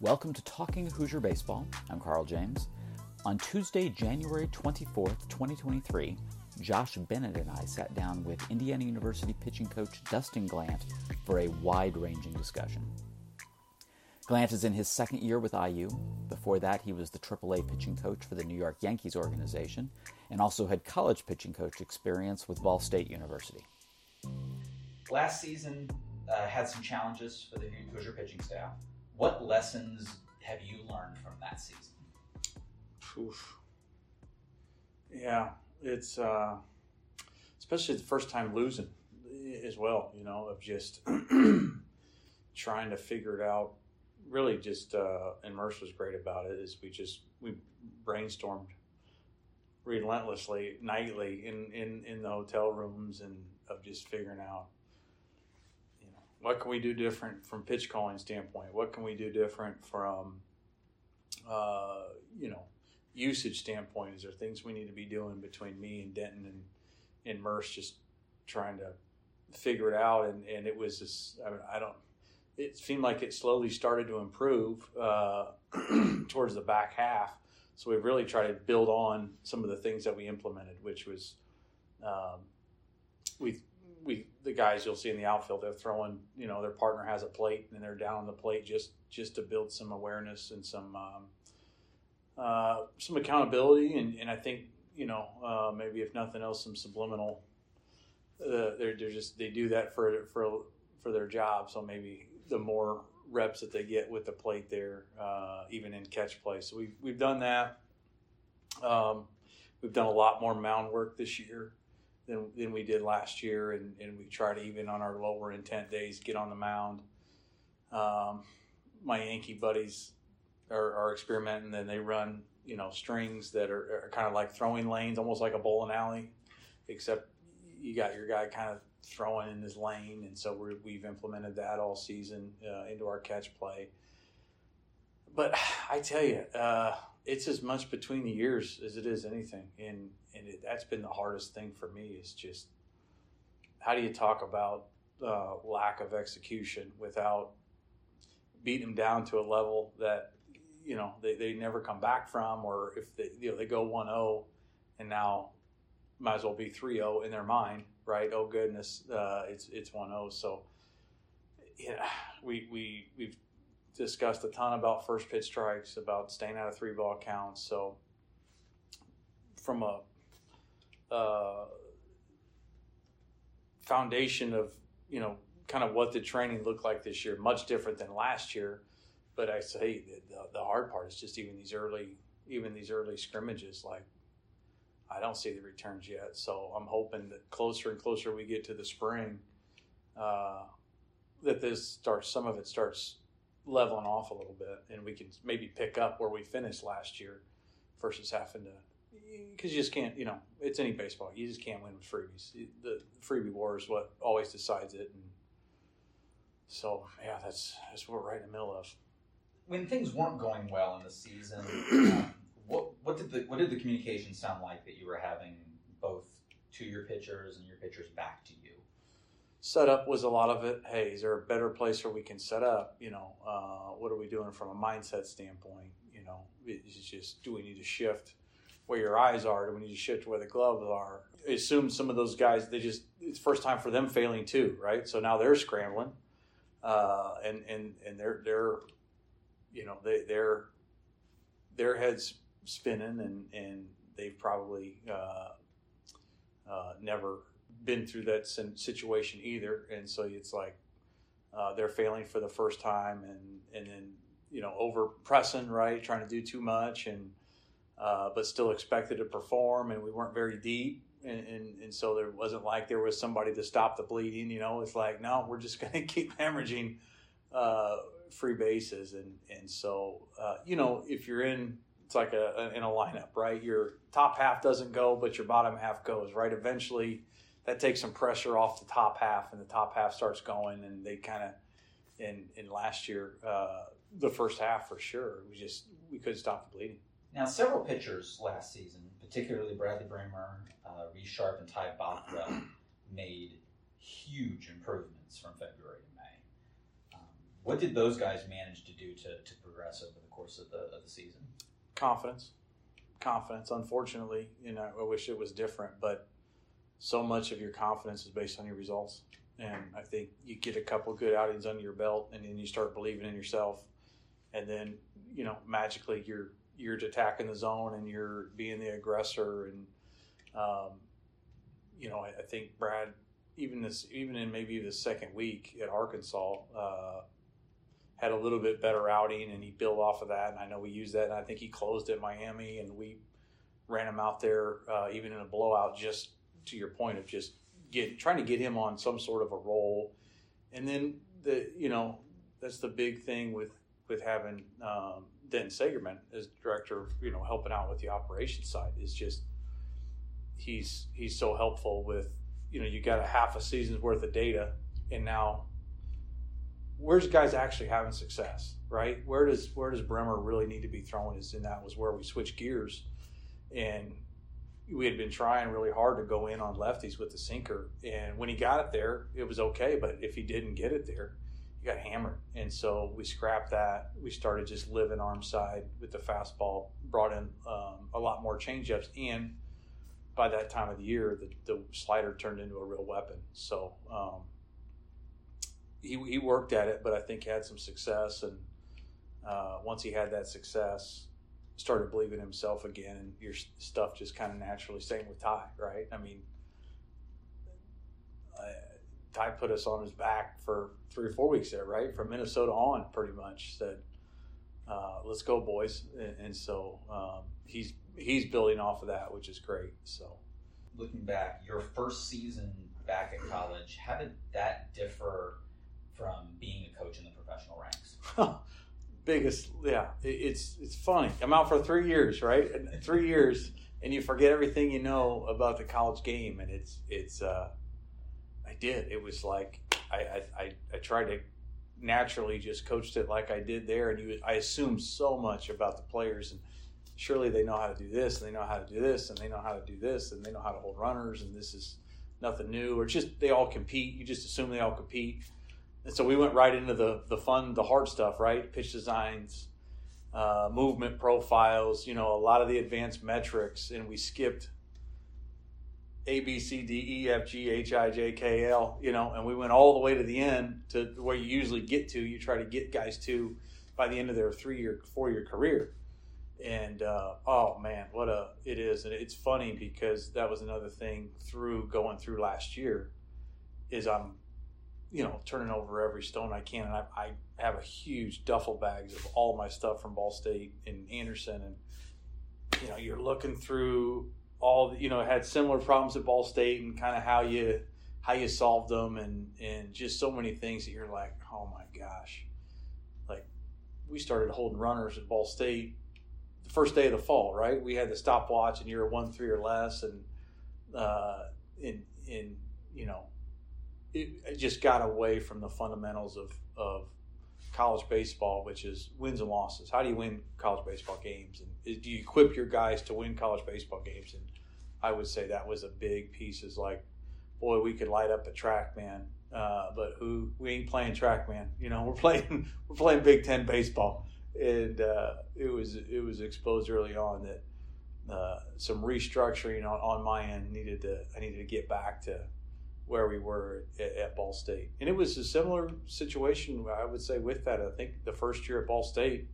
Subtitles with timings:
[0.00, 1.66] Welcome to Talking Hoosier Baseball.
[1.88, 2.66] I'm Carl James.
[3.24, 6.16] On Tuesday, January 24th, 2023,
[6.60, 10.84] Josh Bennett and I sat down with Indiana University pitching coach Dustin Glant
[11.24, 12.84] for a wide ranging discussion.
[14.26, 15.88] Glant is in his second year with IU.
[16.28, 19.88] Before that, he was the AAA pitching coach for the New York Yankees organization
[20.30, 23.64] and also had college pitching coach experience with Ball State University.
[25.10, 25.88] Last season
[26.28, 28.72] uh, had some challenges for the Hoosier pitching staff.
[29.16, 31.92] What lessons have you learned from that season?
[33.18, 33.58] Oof.
[35.12, 35.50] Yeah,
[35.82, 36.56] it's uh,
[37.58, 38.88] especially the first time losing
[39.64, 40.12] as well.
[40.16, 41.00] You know, of just
[42.54, 43.72] trying to figure it out.
[44.28, 46.58] Really, just uh, and Merce was great about it.
[46.58, 47.54] Is we just we
[48.04, 48.66] brainstormed
[49.84, 53.36] relentlessly nightly in in in the hotel rooms and
[53.68, 54.66] of just figuring out
[56.44, 58.74] what can we do different from pitch calling standpoint?
[58.74, 60.42] What can we do different from
[61.50, 62.02] uh,
[62.38, 62.64] you know
[63.14, 64.14] usage standpoint?
[64.14, 66.62] Is there things we need to be doing between me and denton and
[67.24, 67.94] and merce just
[68.46, 68.92] trying to
[69.58, 70.26] figure it out?
[70.26, 71.94] And and it was just i, mean, I don't
[72.58, 75.46] it seemed like it slowly started to improve uh,
[76.28, 77.38] towards the back half.
[77.76, 81.06] So we've really tried to build on some of the things that we implemented, which
[81.06, 81.36] was
[82.04, 82.40] um,
[83.38, 83.60] we
[84.04, 87.22] we the guys you'll see in the outfield they're throwing you know their partner has
[87.22, 90.64] a plate and they're down on the plate just just to build some awareness and
[90.64, 91.24] some um,
[92.36, 94.62] uh, some accountability and, and I think
[94.96, 97.42] you know uh, maybe if nothing else some subliminal
[98.40, 100.62] uh, they're, they're just they do that for for
[101.02, 105.04] for their job so maybe the more reps that they get with the plate there,
[105.20, 106.60] uh, even in catch play.
[106.60, 107.78] So we've we've done that.
[108.82, 109.24] Um,
[109.82, 111.72] we've done a lot more mound work this year
[112.26, 115.52] than than we did last year, and, and we try to even on our lower
[115.52, 117.00] intent days get on the mound.
[117.92, 118.42] Um,
[119.04, 120.12] my Yankee buddies
[120.70, 124.54] are, are experimenting, and they run you know strings that are, are kind of like
[124.54, 126.30] throwing lanes, almost like a bowling alley,
[126.88, 127.28] except
[127.80, 131.56] you got your guy kind of throwing in his lane, and so we have implemented
[131.56, 133.88] that all season uh, into our catch play.
[135.34, 135.54] But
[135.90, 136.94] I tell you, uh,
[137.26, 141.02] it's as much between the years as it is anything, and and it, that's been
[141.02, 142.68] the hardest thing for me is just
[143.78, 144.86] how do you talk about
[145.24, 147.50] uh, lack of execution without
[148.62, 150.32] beating them down to a level that
[150.84, 153.86] you know they, they never come back from, or if they you know they go
[153.86, 154.44] 1-0
[154.98, 155.50] and now
[156.18, 158.30] might as well be 3-0 in their mind right?
[158.32, 160.28] Oh goodness, uh, it's it's one zero.
[160.30, 160.62] So
[161.78, 162.06] yeah,
[162.42, 163.36] we we we've
[163.96, 167.62] discussed a ton about first pitch strikes, about staying out of three ball counts.
[167.62, 167.96] So
[169.62, 170.00] from a
[171.10, 171.64] uh,
[173.82, 174.70] foundation of
[175.08, 175.36] you know
[175.68, 178.82] kind of what the training looked like this year, much different than last year.
[179.36, 182.16] But I say the, the hard part is just even these early
[182.46, 184.04] even these early scrimmages like
[185.10, 186.30] I don't see the returns yet.
[186.32, 189.38] So I'm hoping that closer and closer we get to the spring,
[190.20, 190.62] uh,
[191.42, 192.28] that this starts.
[192.28, 193.16] Some of it starts
[193.66, 197.20] leveling off a little bit, and we can maybe pick up where we finished last
[197.20, 197.42] year,
[198.00, 198.70] versus having to.
[199.56, 201.32] Because you just can't, you know, it's any baseball.
[201.34, 202.52] You just can't win with freebies.
[202.82, 205.22] The freebie war is what always decides it, and
[206.68, 208.86] so yeah, that's that's what we're right in the middle of.
[209.66, 212.34] When things weren't going well in the season, um,
[212.66, 215.56] what what did the what did the communication sound like that you were having
[216.00, 216.24] both
[216.72, 218.72] to your pitchers and your pitchers back to you?
[219.60, 220.82] Setup was a lot of it.
[220.86, 222.96] Hey, is there a better place where we can set up?
[223.00, 225.88] You know, uh, what are we doing from a mindset standpoint?
[226.12, 228.34] You know, it's just do we need to shift
[228.86, 229.66] where your eyes are?
[229.66, 231.20] Do we need to shift where the gloves are?
[231.48, 234.76] I assume some of those guys they just it's first time for them failing too,
[234.82, 235.06] right?
[235.06, 236.12] So now they're scrambling,
[236.82, 238.76] uh, and and and they're they're
[239.72, 240.66] you know they they're
[241.76, 242.34] their heads
[242.64, 243.86] spinning, and and
[244.16, 245.48] they've probably uh,
[246.70, 247.40] uh, never
[247.84, 250.76] been through that situation either, and so it's like
[251.56, 254.12] uh, they're failing for the first time, and and then
[254.50, 257.30] you know over pressing right, trying to do too much, and
[257.98, 261.04] uh, but still expected to perform, and we weren't very deep.
[261.24, 264.50] And, and, and, so there wasn't like there was somebody to stop the bleeding.
[264.50, 266.96] You know, it's like no, we're just going to keep hemorrhaging
[267.52, 267.96] uh,
[268.30, 272.82] free bases, and and so uh, you know if you're in it's like a, in
[272.82, 273.62] a lineup, right?
[273.62, 276.52] Your top half doesn't go, but your bottom half goes, right?
[276.52, 277.22] Eventually,
[277.64, 281.04] that takes some pressure off the top half, and the top half starts going, and
[281.04, 281.50] they kind of
[282.18, 283.84] in in last year, uh,
[284.18, 286.96] the first half for sure, we just we couldn't stop the bleeding.
[287.34, 292.62] Now, several pitchers last season, particularly Bradley Brehmer, uh, Reese Sharp, and Ty Bothwell,
[293.12, 293.58] made
[293.98, 297.18] huge improvements from February to May.
[297.18, 297.26] Um,
[297.64, 300.96] what did those guys manage to do to, to progress over the course of the
[300.96, 301.40] of the season?
[301.96, 302.50] Confidence,
[303.18, 303.72] confidence.
[303.72, 306.28] Unfortunately, you know, I wish it was different, but
[307.00, 309.22] so much of your confidence is based on your results.
[309.58, 312.66] And I think you get a couple good outings under your belt, and then you
[312.66, 313.82] start believing in yourself,
[314.52, 314.94] and then
[315.34, 319.66] you know magically you're you're attacking the zone and you're being the aggressor.
[319.66, 319.86] And
[320.54, 320.90] um,
[321.98, 323.08] you know, I, I think Brad,
[323.56, 327.20] even this, even in maybe the second week at Arkansas, uh,
[328.16, 330.50] had a little bit better outing, and he built off of that.
[330.50, 333.18] And I know we used that, and I think he closed at Miami, and we
[333.88, 336.30] ran him out there uh, even in a blowout just
[336.66, 337.52] to your point of just
[337.90, 340.12] get trying to get him on some sort of a roll,
[340.72, 342.18] and then the you know
[342.60, 343.72] that's the big thing with
[344.08, 348.92] with having um, Denton Sagerman as director, you know, helping out with the operations side
[349.00, 349.42] is just
[350.56, 352.28] he's he's so helpful with
[352.70, 354.72] you know you got a half a season's worth of data,
[355.10, 355.64] and now
[356.98, 359.18] where's guys actually having success, right?
[359.26, 361.38] Where does where does Brehmer really need to be throwing?
[361.38, 363.04] Is and that was where we switched gears,
[363.74, 364.12] and
[364.92, 368.36] we had been trying really hard to go in on lefties with the sinker, and
[368.36, 369.98] when he got it there, it was okay.
[370.00, 371.43] But if he didn't get it there, he
[371.84, 374.10] got hammered, and so we scrapped that.
[374.20, 376.88] We started just living arm side with the fastball.
[377.10, 379.54] Brought in um, a lot more changeups, and
[380.34, 383.36] by that time of the year, the, the slider turned into a real weapon.
[383.52, 384.42] So um,
[386.02, 388.58] he he worked at it, but I think had some success, and
[389.46, 391.26] uh, once he had that success
[391.76, 395.00] started believing himself again, and your stuff just kind of naturally.
[395.00, 396.06] Same with Ty, right?
[396.12, 396.42] I mean,
[399.34, 402.14] Ty put us on his back for three or four weeks there, right?
[402.14, 403.98] From Minnesota on, pretty much said,
[404.88, 409.48] uh, "Let's go, boys," and, and so um, he's he's building off of that, which
[409.48, 409.92] is great.
[410.04, 410.38] So,
[410.96, 412.72] looking back, your first season
[413.06, 415.58] back at college, how did that differ
[416.14, 418.16] from being a coach in the professional ranks?
[419.24, 422.70] biggest yeah it's it's funny i'm out for three years right
[423.02, 423.72] three years
[424.02, 427.68] and you forget everything you know about the college game and it's it's uh
[428.74, 429.10] i did.
[429.10, 429.80] It was like
[430.10, 431.40] i i i tried to
[432.00, 434.10] naturally just coached it like i did there.
[434.10, 436.52] And you i assumed so much about the players.
[436.52, 436.60] And
[437.16, 439.38] surely they know how to do this and they know how to do this and
[439.38, 441.74] they know how to do this and they know how to hold runners and this
[441.74, 441.96] is
[442.40, 442.98] nothing new.
[442.98, 444.14] Or just they all compete.
[444.14, 445.42] You just assume they all compete.
[446.04, 448.72] And so we went right into the the fun, the hard stuff, right?
[448.72, 449.68] Pitch designs,
[450.34, 454.68] uh, movement profiles, you know, a lot of the advanced metrics, and we skipped
[456.26, 459.44] A, B, C, D, E, F, G, H, I, J, K, L, you know, and
[459.44, 462.20] we went all the way to the end to where you usually get to.
[462.20, 463.56] You try to get guys to
[463.96, 465.94] by the end of their three year, four year career.
[466.64, 470.88] And uh, oh man, what a it is, and it's funny because that was another
[470.88, 473.10] thing through going through last year.
[473.90, 474.36] Is I'm
[475.14, 476.86] you know, turning over every stone I can.
[476.86, 480.74] And I, I have a huge duffel bags of all my stuff from Ball State
[480.88, 481.62] and Anderson.
[481.62, 481.76] And,
[482.82, 484.32] you know, you're looking through
[484.64, 487.80] all, you know, had similar problems at Ball State and kind of how you,
[488.22, 491.84] how you solved them and, and just so many things that you're like, oh my
[491.98, 492.46] gosh.
[493.28, 493.44] Like
[494.08, 495.96] we started holding runners at Ball State
[496.64, 497.80] the first day of the fall, right?
[497.80, 500.02] We had the stopwatch and you're one, three or less.
[500.02, 500.24] And,
[500.94, 502.56] uh, in, in,
[502.94, 503.24] you know,
[504.14, 507.02] it, just got away from the fundamentals of, of
[507.74, 509.90] college baseball, which is wins and losses.
[509.90, 511.60] How do you win college baseball games?
[511.60, 514.32] And do you equip your guys to win college baseball games?
[514.32, 514.42] And
[515.04, 516.62] I would say that was a big piece.
[516.62, 517.04] Is like,
[517.60, 519.20] boy, we could light up a TrackMan.
[519.54, 521.66] Uh, but who we ain't playing TrackMan.
[521.78, 524.26] You know, we're playing we're playing Big Ten baseball,
[524.60, 530.24] and uh, it was it was exposed early on that uh, some restructuring on, on
[530.24, 532.40] my end needed to I needed to get back to
[533.06, 534.90] where we were at, at, Ball State.
[534.98, 537.82] And it was a similar situation, I would say, with that.
[537.82, 539.46] I think the first year at Ball State,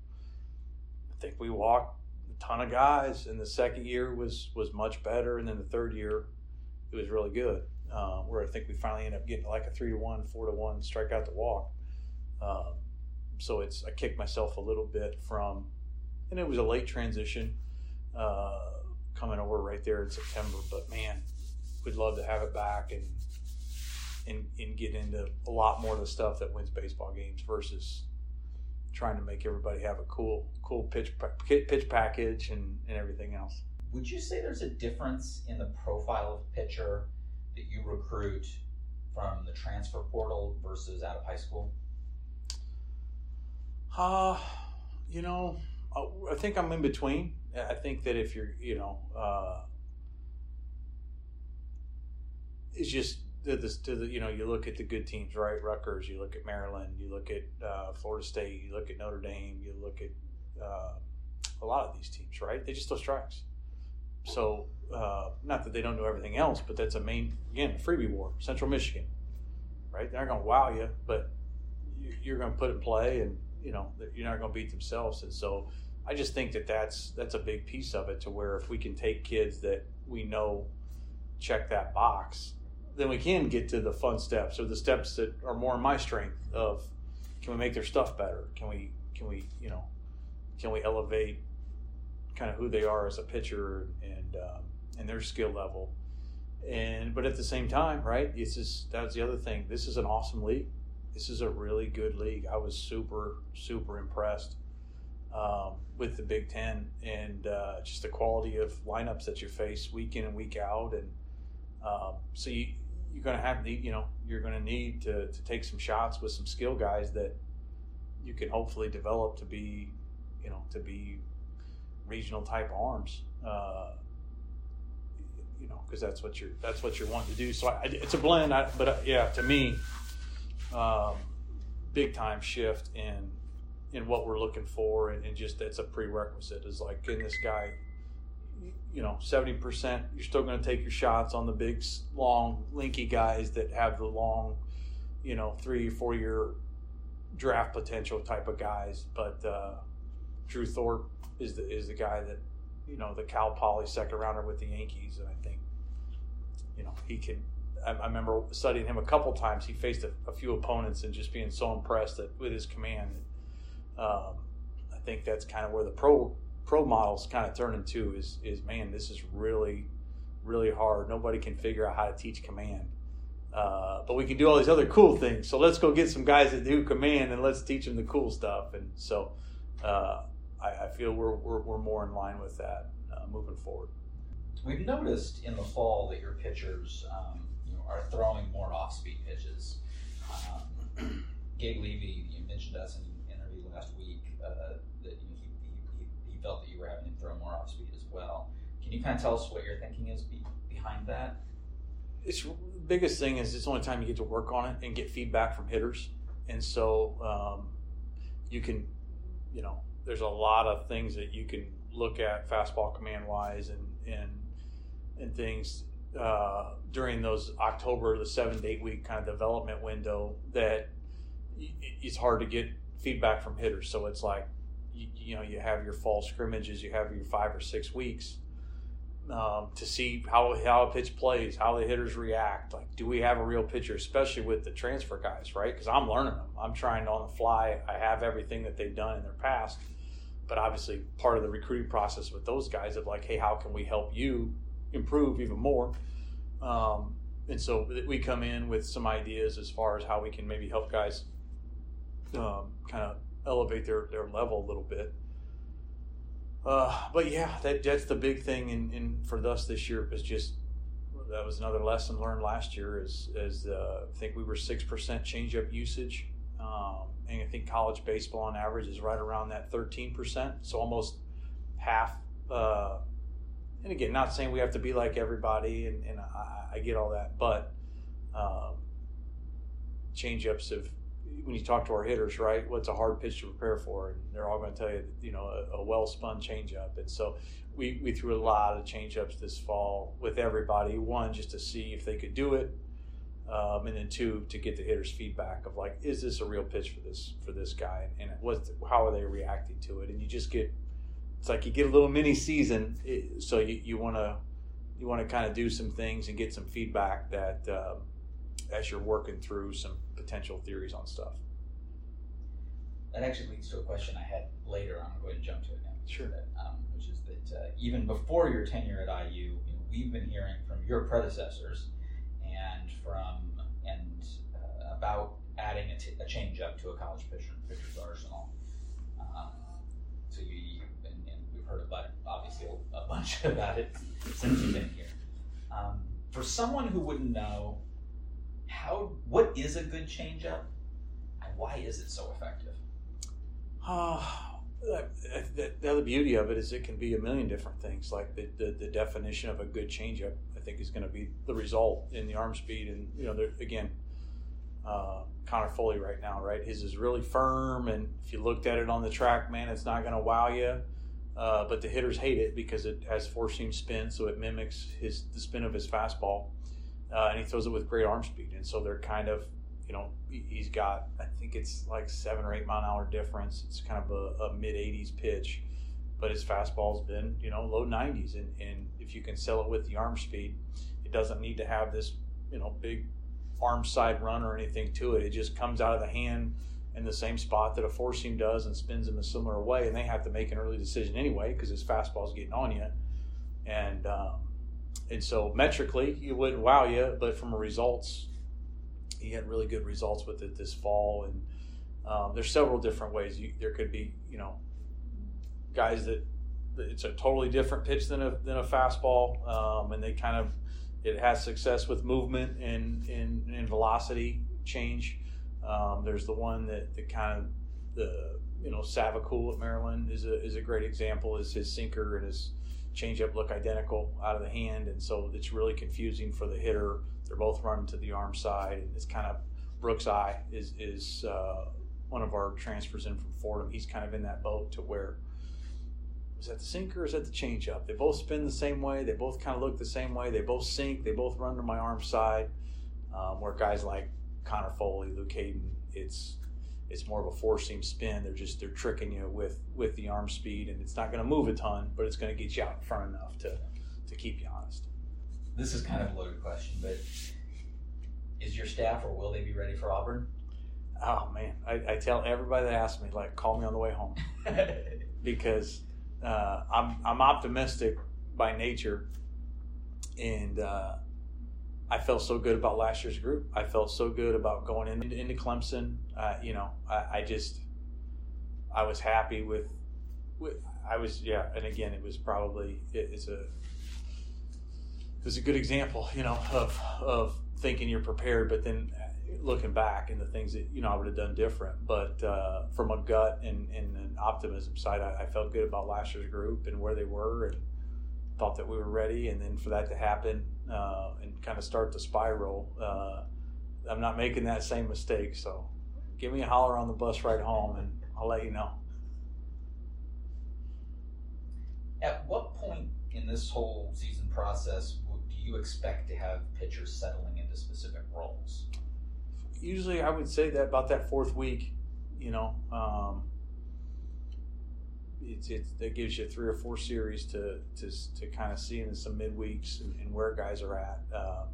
[1.11, 2.00] I think we walked
[2.41, 5.95] ton of guys, and the second year was was much better, and then the third
[5.95, 6.27] year,
[6.93, 7.63] it was really good.
[7.93, 10.47] Uh, where I think we finally ended up getting like a three to one, four
[10.47, 11.71] to one strikeout to walk.
[12.41, 12.75] Um,
[13.39, 15.67] so it's I kicked myself a little bit from,
[16.31, 17.57] and it was a late transition
[18.17, 18.59] uh,
[19.15, 20.59] coming over right there in September.
[20.71, 21.23] But man,
[21.85, 23.07] we'd love to have it back and
[24.27, 28.05] and, and get into a lot more of the stuff that wins baseball games versus
[28.93, 31.13] trying to make everybody have a cool cool pitch
[31.47, 33.63] pitch package and, and everything else.
[33.93, 37.09] Would you say there's a difference in the profile of pitcher
[37.57, 38.47] that you recruit
[39.15, 41.73] from the transfer portal versus out of high school?
[43.97, 44.39] Uh,
[45.11, 45.59] you know,
[46.31, 47.35] I think I'm in between.
[47.57, 49.63] I think that if you're, you know, uh,
[52.73, 55.63] it's just to the, to the you know you look at the good teams right
[55.63, 59.21] Rutgers you look at Maryland you look at uh, Florida State you look at Notre
[59.21, 60.11] Dame you look at
[60.63, 60.93] uh,
[61.63, 62.65] a lot of these teams, right?
[62.65, 63.43] They just throw strikes.
[64.25, 68.11] So, uh, not that they don't know everything else, but that's a main, again, freebie
[68.11, 69.05] war, Central Michigan,
[69.93, 70.11] right?
[70.11, 71.31] They're not going to wow you, but
[72.23, 75.23] you're going to put in play and, you know, you're not going to beat themselves.
[75.23, 75.69] And so
[76.07, 78.79] I just think that that's, that's a big piece of it to where if we
[78.79, 80.67] can take kids that we know
[81.39, 82.55] check that box,
[82.97, 85.81] then we can get to the fun steps or the steps that are more in
[85.81, 86.83] my strength of
[87.43, 88.45] can we make their stuff better?
[88.55, 89.85] Can we, can we, you know,
[90.59, 91.39] can we elevate
[92.41, 94.63] kind of who they are as a pitcher and um,
[94.99, 95.93] and their skill level.
[96.69, 98.35] And but at the same time, right?
[98.35, 99.67] This is that's the other thing.
[99.69, 100.67] This is an awesome league.
[101.15, 102.47] This is a really good league.
[102.51, 104.57] I was super super impressed
[105.35, 109.93] um, with the Big Ten and uh, just the quality of lineups that you face
[109.93, 110.93] week in and week out.
[110.95, 111.11] And
[111.85, 112.69] um, so you
[113.13, 115.79] you're going to have the you know you're going to need to to take some
[115.79, 117.35] shots with some skill guys that
[118.25, 119.93] you can hopefully develop to be
[120.43, 121.19] you know to be
[122.07, 123.23] regional type arms.
[123.47, 123.93] Uh,
[125.61, 127.53] you know, because that's what you're that's what you're wanting to do.
[127.53, 129.77] So I, it's a blend, I, but uh, yeah, to me,
[130.75, 131.15] um,
[131.93, 133.31] big time shift in
[133.93, 136.65] in what we're looking for, and, and just that's a prerequisite.
[136.65, 137.71] Is like, can this guy,
[138.95, 140.05] you know, seventy percent?
[140.15, 141.83] You're still going to take your shots on the big,
[142.15, 144.57] long, linky guys that have the long,
[145.23, 146.51] you know, three, four year
[147.37, 149.45] draft potential type of guys, but.
[149.45, 149.75] Uh,
[150.51, 152.39] Drew Thorpe is the is the guy that
[152.87, 155.59] you know the Cal Poly second rounder with the Yankees, and I think
[156.77, 157.41] you know he can.
[157.87, 159.65] I, I remember studying him a couple times.
[159.65, 163.11] He faced a, a, few opponents and just being so impressed that with his command.
[163.97, 164.35] Um,
[164.93, 166.35] I think that's kind of where the pro
[166.71, 169.87] pro models kind of turn into is is man, this is really
[170.45, 171.09] really hard.
[171.09, 172.89] Nobody can figure out how to teach command.
[173.53, 175.49] Uh, but we can do all these other cool things.
[175.49, 178.31] So let's go get some guys that do command and let's teach them the cool
[178.31, 178.75] stuff.
[178.75, 179.33] And so
[179.83, 180.23] uh,
[180.63, 183.89] I, I feel we're, we're, we're, more in line with that uh, moving forward.
[184.65, 189.19] We've noticed in the fall that your pitchers um, you know, are throwing more off-speed
[189.27, 189.79] pitches.
[190.33, 191.25] Um,
[191.59, 195.51] Gabe Levy, you mentioned us in an interview last week uh, that you know, he,
[195.99, 198.51] he, he, felt that you were having him throw more off-speed as well.
[198.83, 201.41] Can you kind of tell us what your thinking is be, behind that?
[202.25, 202.55] It's the
[202.87, 205.11] biggest thing is it's the only time you get to work on it and get
[205.11, 206.11] feedback from hitters,
[206.49, 207.69] and so um,
[208.51, 208.87] you can,
[209.55, 213.69] you know, there's a lot of things that you can look at fastball command wise
[213.69, 214.31] and and
[215.19, 215.85] and things
[216.19, 220.89] uh, during those October the seven to eight week kind of development window that
[222.03, 222.69] it's hard to get
[222.99, 223.89] feedback from hitters.
[223.89, 224.47] So it's like
[225.01, 228.37] you, you know you have your fall scrimmages, you have your five or six weeks
[229.31, 232.73] um, to see how how a pitch plays, how the hitters react.
[232.73, 235.73] Like, do we have a real pitcher, especially with the transfer guys, right?
[235.73, 236.51] Because I'm learning them.
[236.61, 237.79] I'm trying on the fly.
[237.89, 239.79] I have everything that they've done in their past,
[240.49, 243.73] but obviously part of the recruiting process with those guys of like, hey, how can
[243.73, 244.53] we help you
[244.93, 245.93] improve even more?
[246.61, 247.15] Um,
[247.49, 250.69] and so we come in with some ideas as far as how we can maybe
[250.69, 251.25] help guys
[252.37, 253.17] um, kind of
[253.47, 255.15] elevate their, their level a little bit.
[256.65, 260.23] Uh, but yeah, that that's the big thing in, in for us this year is
[260.23, 260.55] just
[261.31, 264.85] that was another lesson learned last year is is uh, I think we were six
[264.85, 266.27] percent change changeup usage,
[266.61, 270.79] um, and I think college baseball on average is right around that thirteen percent, so
[270.79, 271.17] almost
[271.77, 272.15] half.
[272.51, 272.99] Uh,
[273.83, 276.97] and again, not saying we have to be like everybody, and, and I, I get
[276.97, 277.73] all that, but
[278.35, 278.75] um,
[280.15, 280.91] changeups have
[281.45, 284.11] when you talk to our hitters, right, what's a hard pitch to prepare for?
[284.11, 286.97] And they're all going to tell you, you know, a, a well spun changeup.
[286.99, 287.37] And so
[287.75, 290.99] we, we threw a lot of changeups this fall with everybody.
[290.99, 292.77] One, just to see if they could do it.
[293.51, 296.63] Um, and then two, to get the hitters' feedback of like, is this a real
[296.63, 300.09] pitch for this for this guy, and what, how are they reacting to it?
[300.09, 300.73] And you just get,
[301.41, 302.97] it's like you get a little mini season,
[303.41, 304.37] so you want to
[305.01, 308.03] you want to kind of do some things and get some feedback that um,
[308.71, 309.97] as you're working through some
[310.31, 311.33] potential theories on stuff.
[313.13, 315.03] That actually leads to a question I had later.
[315.03, 315.91] I'm going to jump to it now.
[316.07, 316.29] Sure.
[316.29, 320.13] That, um, which is that uh, even before your tenure at IU, you know, we've
[320.13, 321.87] been hearing from your predecessors
[322.45, 323.51] and from
[323.85, 328.51] and uh, about adding a, t- a change up to a college pitcher pitcher's arsenal.
[329.19, 329.49] Um,
[330.29, 333.97] so you, you and, and, we've heard about obviously a bunch about it
[334.37, 335.07] since you've been here.
[335.77, 337.79] Um, for someone who wouldn't know
[338.71, 340.63] how what is a good changeup,
[341.45, 342.75] and why is it so effective?
[343.87, 344.25] Uh,
[344.81, 348.13] the, the other beauty of it is it can be a million different things.
[348.13, 351.29] Like the, the, the definition of a good changeup, I think is going to be
[351.47, 352.89] the result in the arm speed.
[352.89, 353.91] And you know, there, again,
[354.87, 356.63] uh, Connor Foley right now, right?
[356.63, 360.03] His is really firm, and if you looked at it on the TrackMan, it's not
[360.03, 360.81] going to wow you.
[361.37, 364.87] Uh, but the hitters hate it because it has four seam spin, so it mimics
[365.01, 366.47] his the spin of his fastball,
[367.13, 368.53] uh, and he throws it with great arm speed.
[368.55, 369.45] And so they're kind of,
[369.87, 373.65] you know, he's got I think it's like seven or eight mile an hour difference.
[373.67, 375.63] It's kind of a, a mid 80s pitch,
[376.19, 379.69] but his fastball's been you know low 90s, and, and if you can sell it
[379.69, 380.55] with the arm speed,
[381.05, 382.13] it doesn't need to have this
[382.53, 383.07] you know big
[383.63, 385.25] arm side run or anything to it.
[385.25, 386.55] It just comes out of the hand
[386.97, 389.87] in the same spot that a four seam does and spins in a similar way.
[389.87, 392.87] And they have to make an early decision anyway because his fastball's getting on you.
[393.67, 394.41] And um,
[395.11, 398.29] and so metrically, it wouldn't wow you, but from results,
[399.19, 401.25] he had really good results with it this fall.
[401.25, 401.43] And
[402.07, 403.39] um, there's several different ways.
[403.39, 404.55] You, there could be, you know,
[405.75, 406.25] guys that
[406.79, 410.53] it's a totally different pitch than a than a fastball, um, and they kind of
[411.03, 415.19] it has success with movement and and, and velocity change.
[415.67, 417.47] Um, there's the one that the kind of
[417.95, 421.37] the you know Savacool at Maryland is a is a great example.
[421.37, 422.53] Is his sinker and his
[422.95, 426.99] changeup look identical out of the hand, and so it's really confusing for the hitter.
[427.27, 429.37] They're both running to the arm side, and it's kind of
[429.81, 431.67] Brooks Ey is is uh,
[432.09, 433.71] one of our transfers in from Fordham.
[433.71, 435.17] He's kind of in that boat to where
[436.41, 437.87] is that the sinker or is that the changeup?
[437.87, 439.05] They both spin the same way.
[439.05, 440.31] They both kind of look the same way.
[440.31, 441.05] They both sink.
[441.05, 442.49] They both run to my arm side.
[443.15, 444.09] Um, where guys like
[444.45, 446.37] Connor Foley, Luke Hayden, it's
[446.91, 448.25] it's more of a four seam spin.
[448.25, 451.29] They're just they're tricking you with with the arm speed, and it's not going to
[451.29, 453.57] move a ton, but it's going to get you out in front enough to
[454.09, 454.87] to keep you honest.
[455.57, 456.99] This is kind of a loaded question, but
[458.41, 460.27] is your staff or will they be ready for Auburn?
[461.03, 463.93] Oh man, I, I tell everybody that asks me like, call me on the way
[463.93, 464.15] home
[465.23, 465.83] because
[466.25, 467.97] uh, I'm I'm optimistic
[468.37, 469.09] by nature,
[470.19, 470.95] and uh,
[471.91, 473.51] I felt so good about last year's group.
[473.53, 475.97] I felt so good about going into, into Clemson.
[476.17, 477.59] Uh, you know, I, I, just
[478.75, 479.67] I was happy with,
[480.39, 480.55] with
[480.89, 485.57] I was yeah, and again, it was probably it, it's a it was a good
[485.57, 488.93] example, you know, of of thinking you're prepared, but then
[489.43, 491.87] looking back and the things that you know I would have done different.
[491.87, 495.87] But uh, from a gut and, and an optimism side, I, I, felt good about
[495.89, 497.57] last year's group and where they were, and
[498.39, 499.29] thought that we were ready.
[499.29, 503.23] And then for that to happen uh, and kind of start the spiral, uh,
[503.91, 505.35] I'm not making that same mistake.
[505.35, 505.69] So
[506.19, 508.71] give me a holler on the bus ride home, and I'll let you know.
[512.03, 514.97] At what point in this whole season process
[515.29, 518.67] do you expect to have pitchers settling into specific roles?
[519.63, 521.73] usually I would say that about that fourth week,
[522.19, 523.23] you know, um,
[525.23, 528.81] it's, it's that gives you three or four series to to, to kind of see
[528.81, 531.01] in some midweeks and, and where guys are at.
[531.15, 531.49] Um,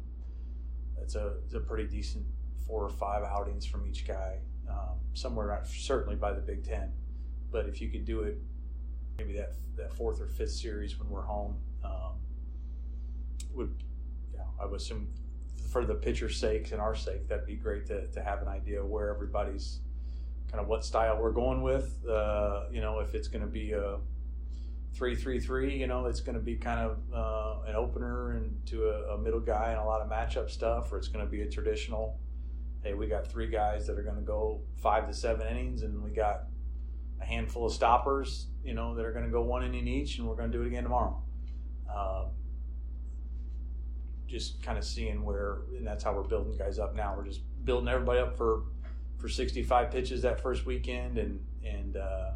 [1.01, 2.25] it's a it's a pretty decent
[2.65, 4.37] four or five outings from each guy,
[4.69, 6.91] um, somewhere around, certainly by the Big Ten.
[7.51, 8.37] But if you could do it,
[9.17, 12.13] maybe that that fourth or fifth series when we're home, um,
[13.53, 13.73] would
[14.33, 15.07] yeah, I would assume
[15.71, 18.83] for the pitcher's sakes and our sake, that'd be great to, to have an idea
[18.83, 19.79] where everybody's
[20.51, 22.03] kind of what style we're going with.
[22.07, 23.97] Uh, you know, if it's going to be a
[24.93, 28.65] three three three, you know, it's going to be kind of uh, an opener and
[28.67, 31.29] to a, a, middle guy and a lot of matchup stuff, or it's going to
[31.29, 32.19] be a traditional.
[32.83, 36.03] Hey, we got three guys that are going to go five to seven innings, and
[36.03, 36.43] we got
[37.21, 40.27] a handful of stoppers, you know, that are going to go one inning each, and
[40.27, 41.21] we're going to do it again tomorrow.
[41.93, 42.27] Um,
[44.27, 47.15] just kind of seeing where, and that's how we're building guys up now.
[47.15, 48.63] We're just building everybody up for
[49.17, 52.31] for 65 pitches that first weekend, and and uh,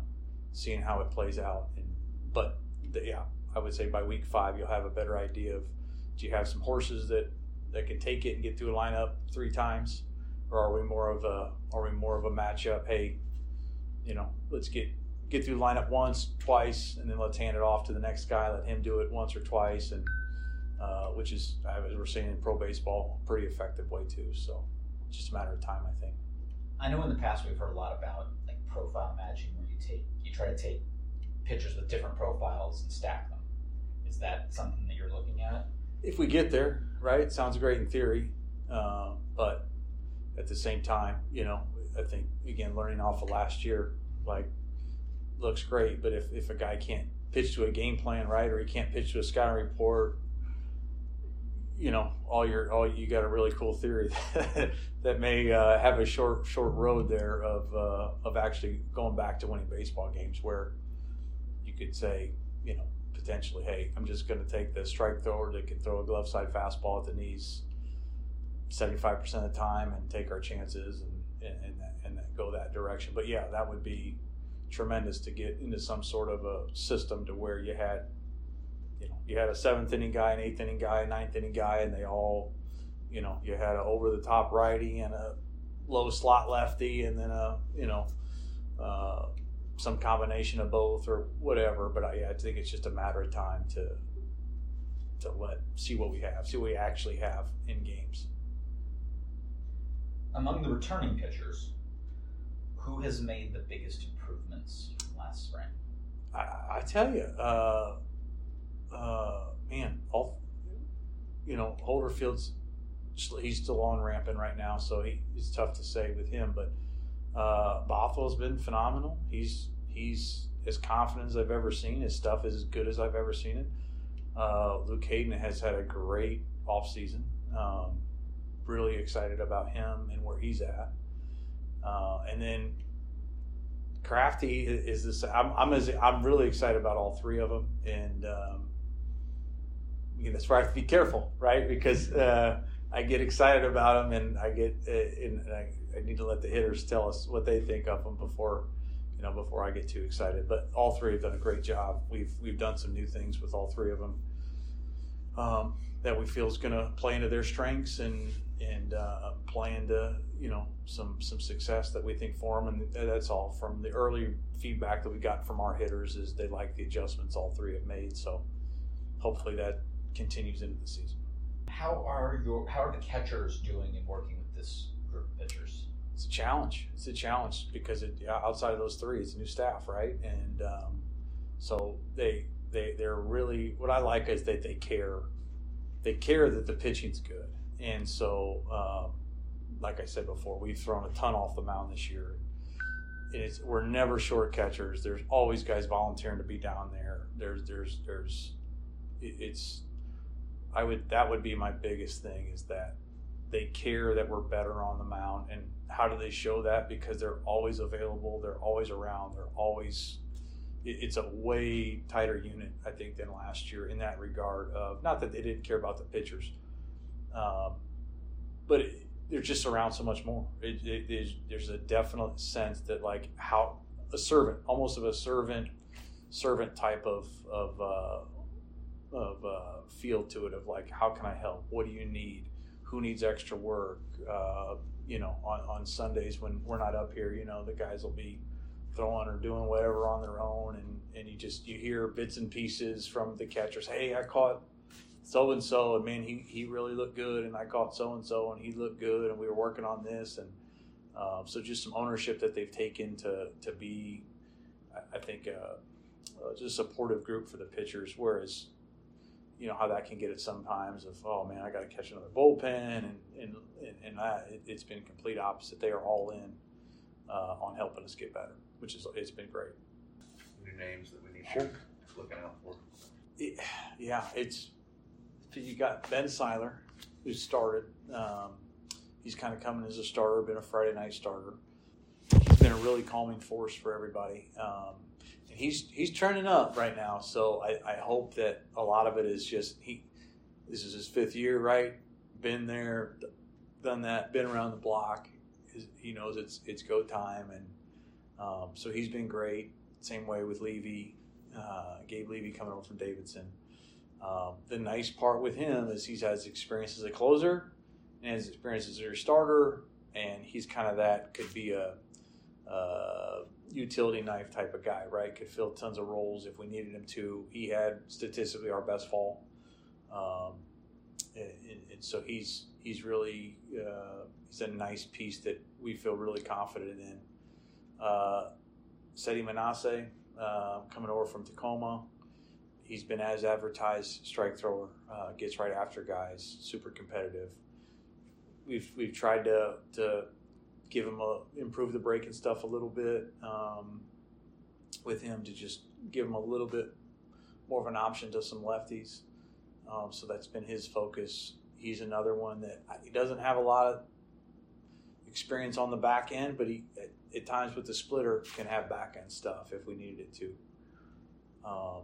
[0.54, 1.68] seeing how it plays out.
[1.78, 1.86] And
[2.34, 2.60] but
[2.92, 3.24] the, yeah,
[3.56, 5.64] I would say by week five you'll have a better idea of
[6.18, 7.32] do you have some horses that
[7.72, 10.04] that can take it and get through a lineup three times,
[10.50, 12.88] or are we more of a are we more of a matchup?
[12.88, 13.18] Hey,
[14.06, 14.90] you know, let's get
[15.30, 18.52] get through lineup once, twice, and then let's hand it off to the next guy.
[18.52, 20.06] Let him do it once or twice, and
[20.82, 24.34] uh, which is, as we're seeing in pro baseball, a pretty effective way too.
[24.34, 24.64] So
[25.10, 26.16] just a matter of time, I think.
[26.82, 29.78] I know in the past we've heard a lot about like profile matching, where you
[29.80, 30.82] take you try to take
[31.44, 33.40] pictures with different profiles and stack them.
[34.08, 35.68] Is that something that you're looking at?
[36.02, 37.32] If we get there, right?
[37.32, 38.32] Sounds great in theory,
[38.72, 39.68] uh, but
[40.38, 41.62] at the same time, you know,
[41.98, 43.94] I think again learning off of last year,
[44.26, 44.50] like
[45.40, 48.60] looks great, but if, if a guy can't pitch to a game plan, right, or
[48.60, 50.18] he can't pitch to a scouting report,
[51.82, 55.80] you know all your all you got a really cool theory that that may uh,
[55.80, 60.10] have a short short road there of uh, of actually going back to winning baseball
[60.10, 60.74] games where
[61.66, 62.32] you could say
[62.64, 66.02] you know potentially hey I'm just going to take the strike thrower that can throw
[66.02, 67.64] a glove side fastball at the knees
[68.72, 73.12] 75% of the time and take our chances and, and, and, and go that direction.
[73.14, 74.18] But yeah, that would be
[74.70, 78.06] tremendous to get into some sort of a system to where you had,
[79.32, 81.94] you had a seventh inning guy, an eighth inning guy, a ninth inning guy, and
[81.94, 82.54] they all,
[83.10, 85.36] you know, you had an over the top righty and a
[85.88, 88.08] low slot lefty, and then a, you know,
[88.78, 89.28] uh,
[89.78, 91.88] some combination of both or whatever.
[91.88, 93.92] But I, I think it's just a matter of time to
[95.22, 98.28] to let see what we have, see what we actually have in games.
[100.36, 101.72] Among the returning pitchers,
[102.76, 105.68] who has made the biggest improvements last spring?
[106.34, 106.40] I,
[106.78, 107.98] I tell you, uh,
[108.94, 110.40] uh, man, all
[111.46, 112.54] you know, Holderfield's
[113.16, 116.54] he's still on ramping right now, so he, it's tough to say with him.
[116.56, 116.72] But
[117.40, 119.18] uh, Bothwell's been phenomenal.
[119.30, 122.02] He's he's as confident as I've ever seen.
[122.02, 123.68] His stuff is as good as I've ever seen it.
[124.36, 127.24] Uh, Luke Hayden has had a great offseason.
[127.58, 127.98] Um,
[128.66, 130.94] really excited about him and where he's at.
[131.84, 132.74] Uh, and then
[134.04, 135.24] Crafty is this.
[135.24, 138.68] I'm I'm, as, I'm really excited about all three of them, and um,
[140.30, 141.68] that's where I have to be careful, right?
[141.68, 146.18] Because uh, I get excited about them, and I get uh, and I, I need
[146.18, 148.66] to let the hitters tell us what they think of them before
[149.22, 150.50] you know, before I get too excited.
[150.50, 152.02] But all three have done a great job.
[152.10, 154.20] We've we've done some new things with all three of them
[155.38, 159.76] um, that we feel is going to play into their strengths and and uh, play
[159.76, 162.82] into you know some some success that we think for them.
[162.96, 166.48] And that's all from the early feedback that we got from our hitters is they
[166.48, 168.18] like the adjustments all three have made.
[168.18, 168.42] So
[169.20, 169.82] hopefully that
[170.16, 171.18] continues into the season.
[171.68, 175.86] How are your how are the catchers doing in working with this group of pitchers?
[176.22, 176.88] it's a challenge.
[176.94, 180.16] It's a challenge because it, outside of those three, it's new staff, right?
[180.24, 181.02] And um,
[181.58, 185.18] so they they they're really what I like is that they care.
[186.04, 189.14] They care that the pitching's good, and so um,
[189.80, 192.36] like I said before, we've thrown a ton off the mound this year.
[193.34, 195.02] It's we're never short catchers.
[195.02, 197.22] There's always guys volunteering to be down there.
[197.36, 198.52] There's there's there's
[199.22, 199.82] it's
[200.74, 202.96] I would that would be my biggest thing is that
[203.50, 205.50] they care that we're better on the mound.
[205.52, 206.88] And how do they show that?
[206.88, 208.40] Because they're always available.
[208.42, 209.36] They're always around.
[209.36, 210.18] They're always
[210.84, 215.22] it's a way tighter unit i think than last year in that regard of not
[215.22, 216.54] that they didn't care about the pitchers
[217.36, 217.74] um,
[218.68, 220.46] but it, they're just around so much more.
[220.62, 223.78] It, it, there's a definite sense that like how
[224.14, 225.70] a servant almost of a servant
[226.30, 228.20] servant type of of uh,
[229.14, 232.50] of uh, feel to it of like how can i help what do you need
[232.92, 234.02] who needs extra work.
[234.30, 234.76] Uh,
[235.08, 238.12] you know, on, on Sundays when we're not up here, you know, the guys will
[238.12, 238.38] be
[238.96, 242.52] throwing or doing whatever on their own, and and you just you hear bits and
[242.52, 243.88] pieces from the catchers.
[243.88, 244.62] Hey, I caught
[245.24, 248.26] so and so, and man, he he really looked good, and I caught so and
[248.26, 250.50] so, and he looked good, and we were working on this, and
[251.16, 254.24] uh, so just some ownership that they've taken to to be,
[255.14, 255.76] I, think, uh,
[256.44, 258.16] uh, just a supportive group for the pitchers.
[258.18, 258.68] Whereas
[259.62, 262.10] you know how that can get it sometimes of oh man I got to catch
[262.10, 263.56] another bullpen and and
[264.04, 265.80] and, that it, has been complete opposite.
[265.80, 266.52] They are all in
[267.30, 269.74] uh, on helping us get better, which is it's been great.
[270.66, 272.76] New names that we need to be looking out for.
[273.38, 273.60] It,
[274.00, 274.72] yeah, it's
[275.54, 276.82] you got Ben Seiler
[277.24, 277.86] who started.
[278.14, 278.54] Um,
[279.24, 281.54] he's kind of coming as a starter, been a Friday night starter.
[282.32, 284.50] He's been a really calming force for everybody.
[284.60, 284.96] Um,
[285.62, 287.20] he's he's turning up right now.
[287.20, 290.04] So I, I hope that a lot of it is just he.
[290.68, 291.94] This is his fifth year, right?
[292.40, 293.18] Been there,
[293.84, 295.28] done that, been around the block.
[296.02, 297.66] He knows it's it's go time, and
[298.40, 299.74] um, so he's been great.
[300.02, 301.16] Same way with Levy,
[301.58, 303.46] uh, Gabe Levy coming over from Davidson.
[304.22, 307.72] Um, the nice part with him is he has experience as a closer
[308.24, 309.84] and his experience as a starter,
[310.16, 311.94] and he's kind of that could be a,
[312.72, 315.36] a utility knife type of guy, right?
[315.36, 317.46] Could fill tons of roles if we needed him to.
[317.50, 319.44] He had statistically our best fall,
[320.14, 320.54] um,
[321.36, 321.52] and,
[321.92, 327.00] and, so he's he's really uh, he's a nice piece that we feel really confident
[327.00, 327.20] in.
[328.00, 328.50] Uh,
[329.14, 330.06] Seti Manasseh
[330.40, 332.04] uh, coming over from Tacoma.
[332.84, 337.50] He's been as advertised strike thrower, uh, gets right after guys, super competitive.
[338.66, 340.26] We've we've tried to to
[340.92, 344.02] give him a improve the breaking stuff a little bit um,
[345.04, 346.94] with him to just give him a little bit
[347.70, 349.22] more of an option to some lefties.
[349.92, 351.54] Um, so that's been his focus.
[351.78, 354.02] He's another one that he doesn't have a lot of
[355.28, 358.90] experience on the back end, but he at, at times with the splitter can have
[358.90, 360.54] back end stuff if we needed it to.
[361.66, 362.02] Um,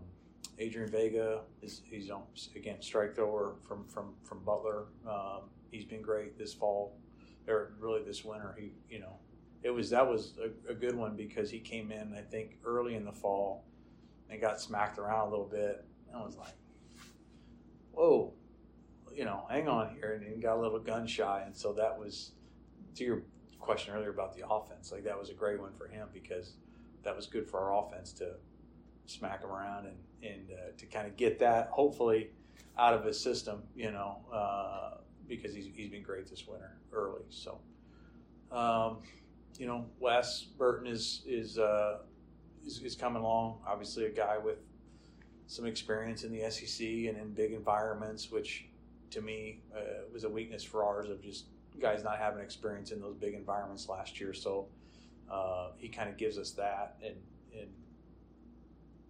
[0.59, 2.23] Adrian Vega is he's on,
[2.55, 4.85] again strike thrower from from from Butler.
[5.07, 6.97] Um, he's been great this fall,
[7.47, 8.55] or really this winter.
[8.57, 9.17] He, you know,
[9.63, 12.95] it was that was a, a good one because he came in I think early
[12.95, 13.65] in the fall
[14.29, 15.85] and got smacked around a little bit.
[16.15, 16.55] I was like,
[17.91, 18.33] whoa,
[19.13, 21.97] you know, hang on here, and he got a little gun shy, and so that
[21.97, 22.31] was
[22.95, 23.23] to your
[23.59, 24.91] question earlier about the offense.
[24.91, 26.53] Like that was a great one for him because
[27.03, 28.35] that was good for our offense to
[29.05, 32.31] smack him around and and uh, to kind of get that hopefully
[32.77, 34.97] out of his system, you know, uh,
[35.27, 37.23] because he's he's been great this winter early.
[37.29, 37.59] So,
[38.51, 38.97] um,
[39.57, 41.99] you know, Wes Burton is is, uh,
[42.65, 43.59] is is coming along.
[43.65, 44.57] Obviously, a guy with
[45.47, 48.65] some experience in the SEC and in big environments, which
[49.11, 51.45] to me uh, was a weakness for ours of just
[51.79, 54.33] guys not having experience in those big environments last year.
[54.33, 54.67] So
[55.29, 57.15] uh, he kind of gives us that, and
[57.57, 57.69] and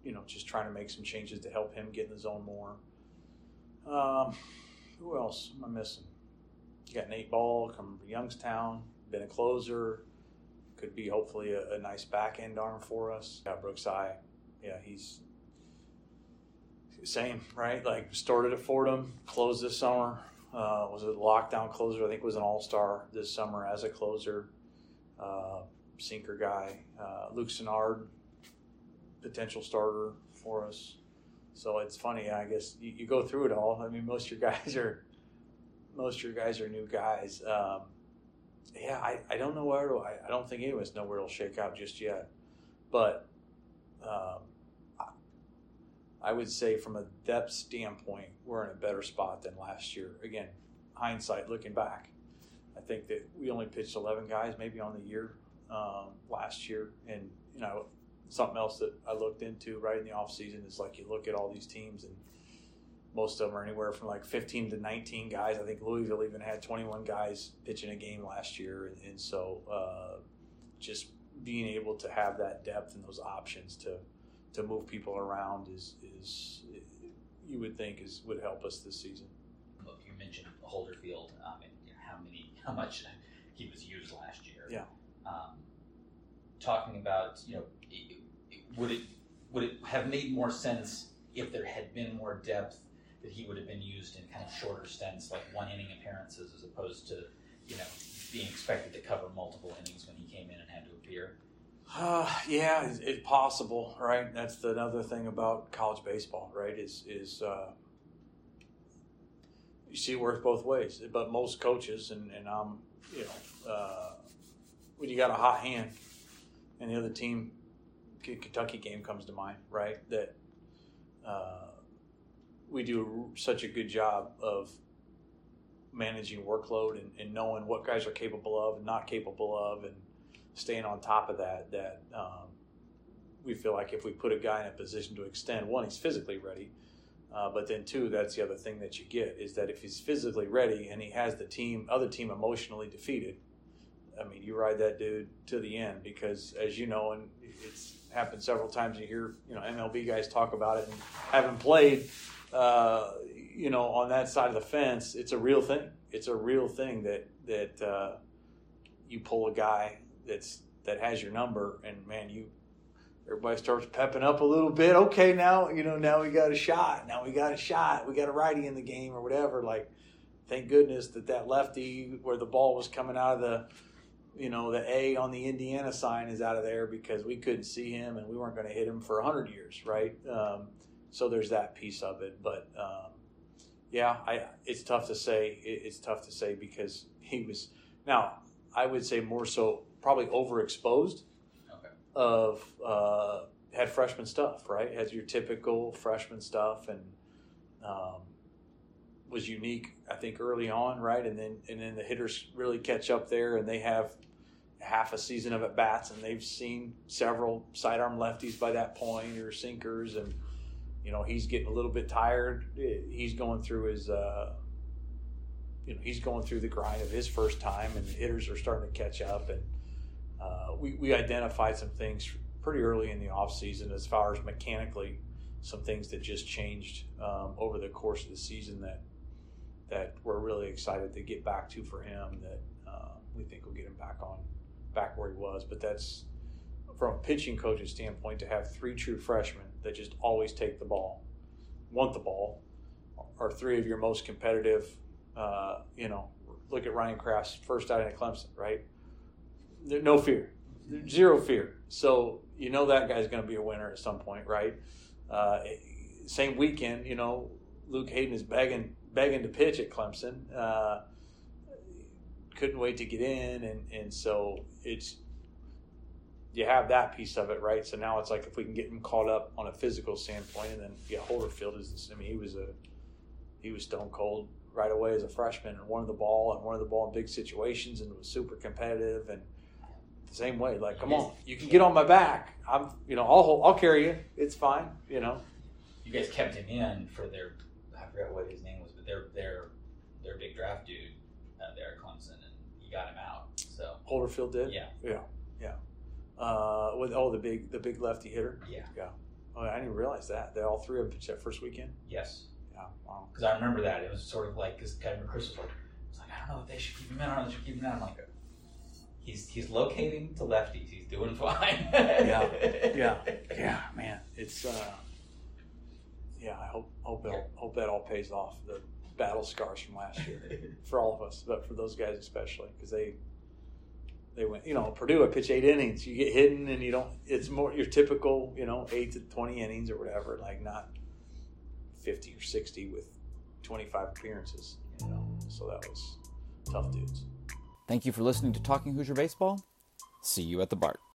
[0.04, 2.44] you know just trying to make some changes to help him get in the zone
[2.44, 2.76] more.
[3.86, 4.34] Um,
[4.98, 6.04] who else am I missing?
[6.86, 10.04] You got Nate Ball from Youngstown, been a closer,
[10.76, 13.42] could be hopefully a, a nice back end arm for us.
[13.44, 14.12] Got Brooks Ey,
[14.62, 15.20] yeah, he's
[17.04, 17.84] same, right?
[17.84, 20.20] Like started at Fordham, closed this summer.
[20.52, 22.04] Uh, was a lockdown closer.
[22.04, 24.48] I think was an all star this summer as a closer.
[25.20, 25.60] Uh,
[25.98, 26.76] sinker guy.
[27.00, 28.06] Uh, Luke Sinnard,
[29.20, 30.96] potential starter for us.
[31.58, 32.30] So it's funny.
[32.30, 33.82] I guess you, you, go through it all.
[33.84, 35.04] I mean, most of your guys are
[35.96, 37.42] most of your guys are new guys.
[37.44, 37.80] Um,
[38.80, 41.02] yeah, I, I don't know where to, I, I don't think any of us know
[41.02, 42.28] where it'll shake out just yet.
[42.92, 43.26] But
[44.04, 44.38] um,
[46.22, 50.12] I would say from a depth standpoint, we're in a better spot than last year.
[50.22, 50.46] Again,
[50.94, 52.10] hindsight, looking back,
[52.76, 55.34] I think that we only pitched 11 guys maybe on the year
[55.72, 56.90] um, last year.
[57.08, 57.86] And, you know,
[58.28, 61.28] something else that I looked into right in the off season is like you look
[61.28, 62.14] at all these teams and
[63.14, 65.58] most of them are anywhere from like 15 to 19 guys.
[65.58, 68.86] I think Louisville even had 21 guys pitching a game last year.
[68.86, 70.20] And, and so uh,
[70.78, 71.06] just
[71.42, 73.98] being able to have that depth and those options to–
[74.58, 76.62] to move people around is is
[77.48, 79.26] you would think is would help us this season.
[79.84, 83.04] Look, you mentioned Holderfield um, and you know, how many how much
[83.54, 84.64] he was used last year.
[84.70, 84.84] Yeah.
[85.26, 85.58] Um,
[86.60, 87.64] talking about you know,
[88.78, 89.02] would it
[89.52, 92.78] would it have made more sense if there had been more depth
[93.22, 96.52] that he would have been used in kind of shorter stints, like one inning appearances,
[96.54, 97.24] as opposed to
[97.66, 97.84] you know
[98.32, 101.36] being expected to cover multiple innings when he came in and had to appear?
[101.96, 104.32] Uh, yeah, it's, it's, possible, right?
[104.34, 106.78] That's the another thing about college baseball, right?
[106.78, 107.70] Is is uh,
[109.90, 111.00] you see it works both ways.
[111.12, 112.78] But most coaches, and, and I'm,
[113.16, 114.12] you know, uh,
[114.98, 115.90] when you got a hot hand,
[116.80, 117.50] and the other team,
[118.22, 119.98] Kentucky game comes to mind, right?
[120.10, 120.34] That
[121.26, 121.68] uh,
[122.70, 124.70] we do such a good job of
[125.92, 129.94] managing workload and, and knowing what guys are capable of and not capable of, and
[130.54, 131.70] staying on top of that.
[131.70, 132.48] That um,
[133.44, 135.96] we feel like if we put a guy in a position to extend, one, he's
[135.96, 136.70] physically ready,
[137.34, 140.00] uh, but then two, that's the other thing that you get is that if he's
[140.00, 143.36] physically ready and he has the team, other team emotionally defeated.
[144.18, 147.28] I mean, you ride that dude to the end because, as you know, and
[147.64, 148.98] it's happened several times.
[148.98, 152.08] You hear, you know, MLB guys talk about it and haven't played,
[152.52, 153.12] uh,
[153.54, 155.88] you know, on that side of the fence, it's a real thing.
[156.10, 158.16] It's a real thing that that uh,
[159.08, 162.46] you pull a guy that's that has your number, and man, you
[163.26, 164.96] everybody starts pepping up a little bit.
[164.96, 167.06] Okay, now you know now we got a shot.
[167.06, 168.08] Now we got a shot.
[168.08, 169.62] We got a righty in the game or whatever.
[169.62, 169.90] Like,
[170.48, 173.66] thank goodness that that lefty where the ball was coming out of the
[174.38, 177.64] you know the A on the Indiana sign is out of there because we couldn't
[177.64, 180.16] see him and we weren't going to hit him for hundred years, right?
[180.30, 180.68] Um,
[181.10, 182.68] so there's that piece of it, but.
[182.78, 183.12] Um,
[183.90, 185.58] yeah, I, it's tough to say.
[185.62, 187.68] it's tough to say because he was.
[188.06, 188.40] Now,
[188.74, 191.22] I would say more so probably overexposed
[191.70, 191.88] okay.
[192.14, 193.40] of uh,
[193.72, 194.92] had freshman stuff, right?
[194.94, 197.00] Has your typical freshman stuff and
[197.84, 198.22] um,
[199.30, 201.24] was unique, I think, early on, right?
[201.24, 204.16] And then and then the hitters really catch up there, and they have
[204.80, 209.38] half a season of at bats, and they've seen several sidearm lefties by that point
[209.38, 210.34] or sinkers, and
[211.04, 212.64] you know he's getting a little bit tired.
[212.74, 214.10] He's going through his.
[214.10, 214.54] Uh,
[215.86, 218.58] you know, he's going through the grind of his first time, and the hitters are
[218.58, 219.62] starting to catch up, and
[220.38, 224.44] uh, we, we identified some things pretty early in the off season as far as
[224.44, 225.18] mechanically
[225.62, 229.02] some things that just changed um, over the course of the season that
[229.88, 233.72] that we're really excited to get back to for him that uh, we think will
[233.72, 234.36] get him back on
[234.98, 236.24] back where he was but that's
[236.98, 240.84] from a pitching coach's standpoint to have three true freshmen that just always take the
[240.84, 241.22] ball
[241.90, 242.62] want the ball
[243.38, 244.84] are three of your most competitive
[245.36, 246.28] uh, you know
[246.70, 248.84] look at Ryan Kraft's first outing at Clemson, right?
[249.84, 250.50] No fear,
[251.08, 251.74] zero fear.
[251.88, 254.74] So you know that guy's going to be a winner at some point, right?
[255.30, 255.60] Uh,
[256.26, 257.50] same weekend, you know,
[257.88, 260.44] Luke Hayden is begging begging to pitch at Clemson.
[260.54, 261.00] Uh,
[262.54, 265.16] couldn't wait to get in, and and so it's
[266.52, 267.86] you have that piece of it, right?
[267.86, 270.72] So now it's like if we can get him caught up on a physical standpoint,
[270.72, 272.10] and then yeah, Holderfield is.
[272.12, 272.66] I mean, he was a
[273.60, 276.78] he was stone cold right away as a freshman, and won the ball and won
[276.78, 279.42] the ball in big situations, and was super competitive and
[280.28, 280.78] the same way.
[280.78, 282.54] Like, come on, you can get on my back.
[282.68, 284.16] I'm, you know, I'll hold, I'll carry you.
[284.36, 284.88] It's fine.
[285.08, 285.40] You know.
[286.04, 287.52] You guys kept him in for their,
[287.94, 289.66] I forgot what his name was, but their their
[290.24, 291.12] their big draft dude
[291.60, 293.37] uh, there at Clemson, and he got him out.
[293.76, 294.72] So Holderfield did.
[294.72, 295.20] yeah, Yeah.
[295.60, 295.72] Yeah.
[296.38, 298.60] Uh, with oh the big the big lefty hitter.
[298.70, 299.08] yeah, Yeah.
[299.56, 300.54] Oh, I didn't realize that.
[300.54, 301.92] They all three of them pitched that first weekend.
[302.08, 302.44] yes.
[302.74, 302.84] Yeah.
[303.06, 303.26] Wow.
[303.32, 305.70] Because I remember that it was sort of like because Kevin Chris was like,
[306.10, 307.22] it's like I don't know if they should keep him in.
[307.24, 307.92] I don't know if they should keep him in.
[307.92, 308.28] I'm like,
[309.18, 310.88] he's he's locating to lefties.
[310.88, 311.88] He's doing fine.
[311.92, 312.48] Yeah,
[312.94, 313.16] yeah,
[313.50, 314.20] yeah, man.
[314.36, 314.72] It's uh,
[316.40, 316.56] yeah.
[316.60, 318.56] I hope hope it, hope that all pays off.
[318.64, 318.80] The
[319.16, 320.40] battle scars from last year
[320.84, 323.14] for all of us, but for those guys especially because they
[324.38, 324.66] they went.
[324.66, 325.24] You know, Purdue.
[325.24, 326.06] I pitch eight innings.
[326.06, 327.08] You get hidden, and you don't.
[327.26, 328.54] It's more your typical.
[328.56, 330.38] You know, eight to twenty innings or whatever.
[330.40, 330.88] Like not
[332.00, 333.06] fifty or sixty with
[333.62, 334.76] twenty five appearances.
[335.00, 336.18] You know, so that was
[336.70, 337.24] tough dudes.
[337.86, 339.60] Thank you for listening to Talking Hoosier Baseball.
[340.22, 341.00] See you at the BART.